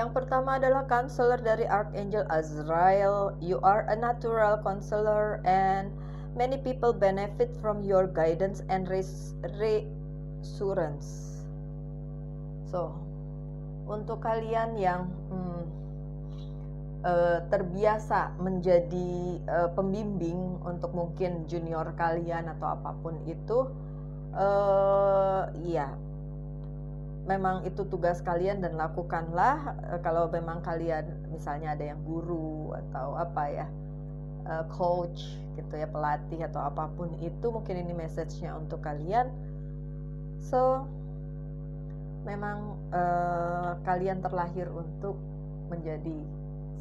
Yang 0.05 0.21
pertama 0.21 0.61
adalah 0.61 0.85
counselor 0.85 1.41
dari 1.41 1.65
Archangel 1.65 2.29
Azrael. 2.29 3.33
You 3.41 3.57
are 3.65 3.89
a 3.89 3.97
natural 3.97 4.61
counselor 4.61 5.41
and 5.49 5.89
many 6.37 6.61
people 6.61 6.93
benefit 6.93 7.49
from 7.57 7.81
your 7.81 8.05
guidance 8.05 8.61
and 8.69 8.85
reassurance. 8.85 11.09
So, 12.69 12.93
untuk 13.89 14.21
kalian 14.21 14.77
yang 14.77 15.09
hmm, 15.09 15.65
uh, 17.01 17.41
terbiasa 17.49 18.37
menjadi 18.37 19.41
uh, 19.49 19.73
pembimbing 19.73 20.61
untuk 20.61 20.93
mungkin 20.93 21.49
junior 21.49 21.97
kalian 21.97 22.45
atau 22.53 22.77
apa 22.77 22.93
pun 23.01 23.25
itu, 23.25 23.73
uh, 24.37 25.49
ya 25.65 25.97
memang 27.25 27.65
itu 27.65 27.81
tugas 27.89 28.21
kalian 28.21 28.61
dan 28.61 28.77
lakukanlah 28.77 29.73
uh, 29.89 29.99
kalau 30.05 30.29
memang 30.29 30.61
kalian 30.61 31.09
misalnya 31.33 31.73
ada 31.73 31.93
yang 31.93 31.99
guru 32.05 32.71
atau 32.85 33.17
apa 33.17 33.43
ya 33.49 33.67
uh, 34.45 34.63
coach 34.69 35.41
gitu 35.57 35.73
ya 35.73 35.89
pelatih 35.89 36.45
atau 36.45 36.61
apa 36.61 36.85
pun 36.93 37.09
itu 37.17 37.47
mungkin 37.49 37.81
ini 37.81 37.93
message-nya 37.97 38.53
untuk 38.53 38.85
kalian. 38.85 39.33
So 40.45 40.85
memang 42.29 42.77
uh, 42.93 43.81
kalian 43.81 44.21
terlahir 44.21 44.69
untuk 44.69 45.17
menjadi 45.73 46.21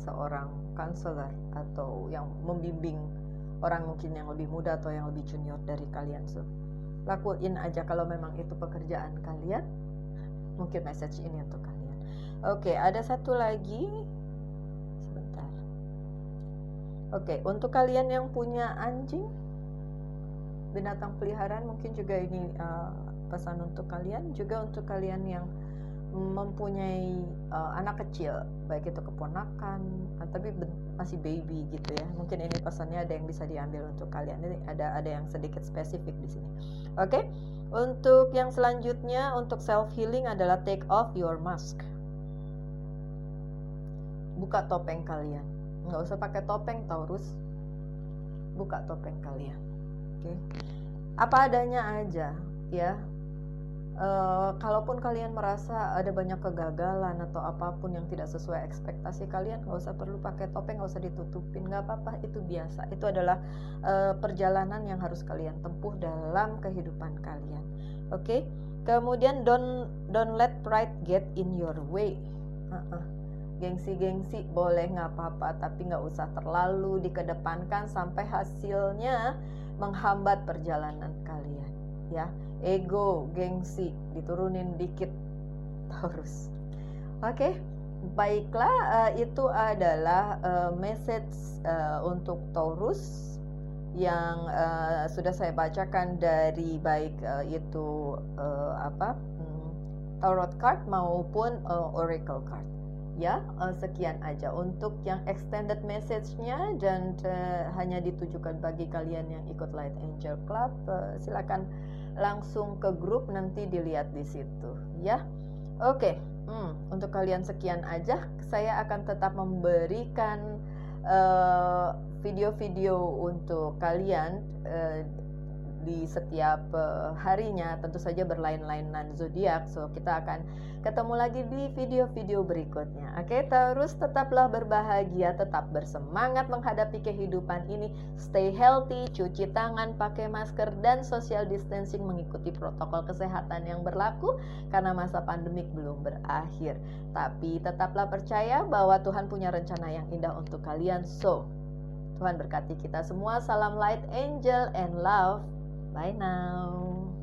seorang 0.04 0.52
counselor 0.76 1.32
atau 1.56 2.12
yang 2.12 2.28
membimbing 2.44 3.00
orang 3.64 3.88
mungkin 3.88 4.12
yang 4.12 4.28
lebih 4.28 4.50
muda 4.52 4.76
atau 4.76 4.92
yang 4.92 5.08
lebih 5.08 5.24
junior 5.24 5.56
dari 5.64 5.88
kalian. 5.88 6.28
So 6.28 6.44
lakuin 7.08 7.56
aja 7.56 7.84
kalau 7.88 8.04
memang 8.04 8.36
itu 8.36 8.52
pekerjaan 8.52 9.24
kalian 9.24 9.64
mungkin 10.56 10.80
message 10.86 11.20
ini 11.22 11.38
untuk 11.42 11.62
kalian. 11.62 11.98
Oke 12.44 12.72
ada 12.76 13.00
satu 13.00 13.34
lagi. 13.34 13.86
Sebentar. 15.10 15.50
Oke 17.14 17.34
untuk 17.46 17.70
kalian 17.72 18.10
yang 18.10 18.26
punya 18.30 18.74
anjing 18.78 19.24
binatang 20.74 21.14
peliharaan 21.22 21.70
mungkin 21.70 21.94
juga 21.94 22.18
ini 22.18 22.50
uh, 22.58 22.90
pesan 23.30 23.62
untuk 23.62 23.86
kalian. 23.86 24.34
Juga 24.34 24.66
untuk 24.66 24.84
kalian 24.86 25.22
yang 25.26 25.46
mempunyai 26.14 27.26
uh, 27.50 27.74
anak 27.74 27.98
kecil 28.06 28.46
baik 28.70 28.86
itu 28.86 29.02
keponakan 29.02 29.82
uh, 30.22 30.28
tapi 30.30 30.54
masih 30.94 31.18
baby 31.18 31.66
gitu 31.74 31.90
ya. 31.98 32.06
Mungkin 32.14 32.38
ini 32.40 32.56
pesannya 32.62 33.02
ada 33.02 33.12
yang 33.12 33.26
bisa 33.26 33.44
diambil 33.44 33.90
untuk 33.90 34.08
kalian. 34.14 34.38
Ini 34.40 34.56
ada 34.70 34.94
ada 34.94 35.10
yang 35.10 35.26
sedikit 35.26 35.66
spesifik 35.66 36.14
di 36.22 36.28
sini. 36.38 36.50
Oke 36.96 37.10
okay? 37.10 37.22
untuk 37.74 38.30
yang 38.30 38.54
selanjutnya 38.54 39.34
untuk 39.34 39.58
self 39.58 39.90
healing 39.98 40.30
adalah 40.30 40.62
take 40.62 40.86
off 40.86 41.10
your 41.18 41.36
mask. 41.42 41.82
Buka 44.38 44.66
topeng 44.70 45.02
kalian. 45.02 45.44
Nggak 45.90 46.00
usah 46.06 46.16
pakai 46.18 46.42
topeng 46.46 46.86
Taurus. 46.86 47.26
Buka 48.54 48.86
topeng 48.86 49.18
kalian. 49.20 49.58
Oke. 50.22 50.30
Okay? 50.30 50.38
apa 51.14 51.46
adanya 51.46 52.02
aja 52.02 52.34
ya 52.74 52.98
Uh, 53.94 54.58
kalaupun 54.58 54.98
kalian 54.98 55.38
merasa 55.38 55.94
ada 55.94 56.10
banyak 56.10 56.42
kegagalan 56.42 57.14
atau 57.30 57.38
apa 57.38 57.78
pun 57.78 57.94
yang 57.94 58.02
tidak 58.10 58.26
sesuai 58.26 58.66
ekspektasi 58.66 59.30
kalian, 59.30 59.62
nggak 59.62 59.86
usah 59.86 59.94
perlu 59.94 60.18
pakai 60.18 60.50
topeng, 60.50 60.82
nggak 60.82 60.90
usah 60.90 60.98
ditutupin, 60.98 61.62
nggak 61.70 61.86
apa-apa, 61.86 62.18
itu 62.26 62.42
biasa. 62.42 62.90
Itu 62.90 63.06
adalah 63.06 63.38
uh, 63.86 64.18
perjalanan 64.18 64.82
yang 64.90 64.98
harus 64.98 65.22
kalian 65.22 65.54
tempuh 65.62 65.94
dalam 66.02 66.58
kehidupan 66.58 67.22
kalian. 67.22 67.62
Oke, 68.10 68.18
okay? 68.26 68.40
kemudian 68.82 69.46
don't 69.46 69.86
don't 70.10 70.34
let 70.34 70.58
pride 70.66 70.90
get 71.06 71.22
in 71.38 71.54
your 71.54 71.78
way. 71.86 72.18
Uh-uh. 72.74 73.02
Gengsi-gengsi 73.62 74.42
boleh 74.50 74.90
nggak 74.90 75.14
apa-apa, 75.14 75.54
tapi 75.62 75.86
nggak 75.86 76.02
usah 76.02 76.26
terlalu 76.34 76.98
dikedepankan 77.06 77.86
sampai 77.86 78.26
hasilnya 78.26 79.38
menghambat 79.78 80.42
perjalanan 80.42 81.14
kalian. 81.22 81.73
Ya, 82.14 82.30
ego, 82.62 83.26
gengsi 83.34 83.90
diturunin 84.14 84.78
dikit 84.78 85.10
Taurus. 85.90 86.46
Oke, 87.26 87.34
okay? 87.34 87.52
baiklah 88.14 88.76
uh, 88.86 89.10
itu 89.18 89.50
adalah 89.50 90.38
uh, 90.46 90.70
message 90.78 91.34
uh, 91.66 92.06
untuk 92.06 92.38
Taurus 92.54 93.34
yang 93.94 94.50
uh, 94.50 95.06
sudah 95.06 95.30
saya 95.30 95.54
bacakan 95.54 96.18
dari 96.18 96.82
baik 96.82 97.14
uh, 97.22 97.46
itu 97.46 98.18
uh, 98.38 98.90
apa 98.90 99.14
hmm, 99.14 99.68
tarot 100.18 100.54
card 100.58 100.82
maupun 100.90 101.62
uh, 101.66 101.94
oracle 101.94 102.42
card. 102.46 102.66
Ya, 103.14 103.38
uh, 103.62 103.70
sekian 103.78 104.18
aja 104.26 104.50
untuk 104.50 104.98
yang 105.06 105.22
extended 105.30 105.78
message-nya 105.86 106.74
dan 106.82 107.14
uh, 107.22 107.70
hanya 107.78 108.02
ditujukan 108.02 108.58
bagi 108.58 108.90
kalian 108.90 109.30
yang 109.30 109.44
ikut 109.46 109.70
Light 109.70 109.94
Angel 110.02 110.34
Club. 110.50 110.74
Uh, 110.90 111.14
silakan 111.22 111.62
langsung 112.14 112.78
ke 112.78 112.94
grup 112.94 113.26
nanti 113.30 113.66
dilihat 113.66 114.14
di 114.14 114.24
situ 114.26 114.70
ya. 115.02 115.22
Oke, 115.82 116.14
hmm, 116.46 116.94
untuk 116.94 117.10
kalian 117.10 117.42
sekian 117.42 117.82
aja. 117.82 118.30
Saya 118.46 118.78
akan 118.86 119.02
tetap 119.02 119.34
memberikan 119.34 120.62
eh, 121.02 121.90
video-video 122.24 122.96
untuk 123.20 123.76
kalian 123.84 124.40
uh, 124.64 125.04
di 125.84 126.08
setiap 126.08 126.60
uh, 126.72 127.12
harinya 127.20 127.76
tentu 127.78 128.00
saja 128.00 128.24
berlain-lainan 128.24 129.14
zodiak. 129.14 129.68
So 129.68 129.92
kita 129.92 130.24
akan 130.24 130.40
ketemu 130.84 131.14
lagi 131.16 131.42
di 131.48 131.72
video-video 131.72 132.44
berikutnya. 132.44 133.16
Oke, 133.16 133.48
terus 133.48 133.96
tetaplah 133.96 134.52
berbahagia, 134.52 135.32
tetap 135.32 135.72
bersemangat 135.72 136.52
menghadapi 136.52 137.00
kehidupan 137.00 137.64
ini. 137.72 137.88
Stay 138.20 138.52
healthy, 138.52 139.08
cuci 139.16 139.48
tangan, 139.56 139.96
pakai 139.96 140.28
masker 140.28 140.68
dan 140.84 141.00
social 141.00 141.48
distancing 141.48 142.04
mengikuti 142.04 142.52
protokol 142.52 143.00
kesehatan 143.08 143.64
yang 143.64 143.80
berlaku 143.80 144.36
karena 144.68 144.92
masa 144.92 145.24
pandemik 145.24 145.64
belum 145.72 146.04
berakhir. 146.04 146.76
Tapi 147.16 147.64
tetaplah 147.64 148.04
percaya 148.04 148.60
bahwa 148.68 149.00
Tuhan 149.00 149.24
punya 149.32 149.48
rencana 149.48 149.88
yang 149.88 150.04
indah 150.12 150.36
untuk 150.36 150.60
kalian. 150.60 151.08
So, 151.08 151.48
Tuhan 152.20 152.36
berkati 152.36 152.76
kita 152.76 153.00
semua. 153.08 153.40
Salam 153.40 153.80
light, 153.80 154.04
angel, 154.12 154.68
and 154.76 155.00
love. 155.00 155.53
Bye 155.94 156.12
now. 156.12 157.13